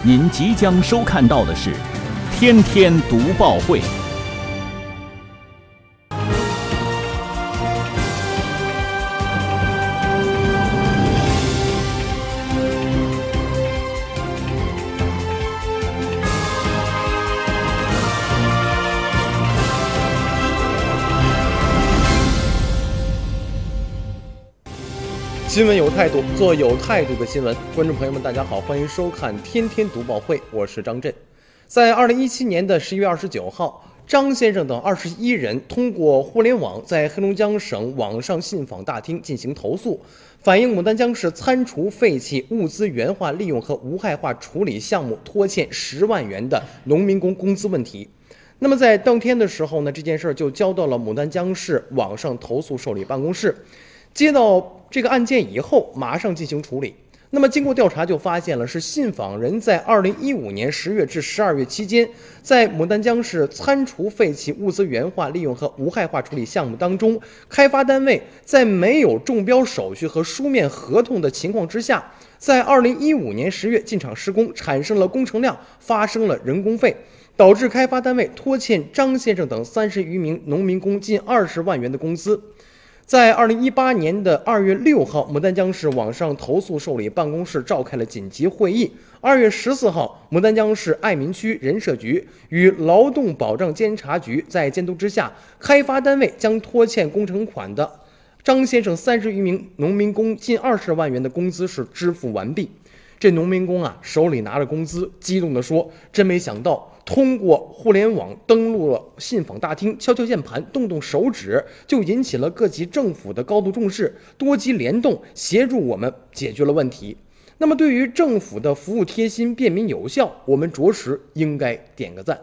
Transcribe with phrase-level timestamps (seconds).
[0.00, 1.70] 您即将收看到的是
[2.32, 3.80] 《天天读报会》。
[25.58, 27.52] 新闻有态度，做有态度的新闻。
[27.74, 31.12] 观众朋友们，大家好，欢迎收看《天天读报会》，我是张震。
[31.66, 40.00] 在二零一七年的十一月二十九号，张先生等二十一人通过互联网在黑龙江省网上信访大厅进行投诉，
[40.38, 48.08] 反映牡丹江市餐厨废弃物资原化利用和无害化处理项目拖欠十万元的农民工工资问题。
[48.60, 53.52] 那么在当天的时候呢，这件事儿就交到了牡丹江市网上投诉受理办公室。
[54.14, 56.94] 接到这个案件以后，马上进行处理。
[57.30, 62.08] 那么经过调查，就发现了是信访人在二零一五年十月至十二月期间，
[62.40, 76.96] 在牡丹江市餐厨废弃物资原化利用和无害化处理项目当中，开发单位在没有中标手续和书面合同的情况之下，在二零一五年十月进场施工，产生了工程量，发生了人工费，
[77.36, 82.40] 导致开发单位拖欠张先生等三十余名农民工近二十万元的工资。
[83.08, 88.92] 在二零一八年的二月六号，牡丹江市网上投诉受理办公室召开了紧急会议。
[89.22, 97.90] 二月十四号，牡丹江市爱民区人社局与劳动保障监察局在监督之下，开发单位将拖欠工程款的
[98.44, 102.70] 张先生三十余名农民工近二十万元的工资是支付完毕。
[103.18, 117.16] 这农民工啊，手里拿着工资，激动地说：“真没想到，通过互联网登录了信访大厅，敲敲键盘，动动手指，就引起了各级政府的高度重视，多级联动，协助我们解决了问题。
[117.58, 122.40] 那么，对于政府的服务贴心、便民有效，我们着实应该点个赞。”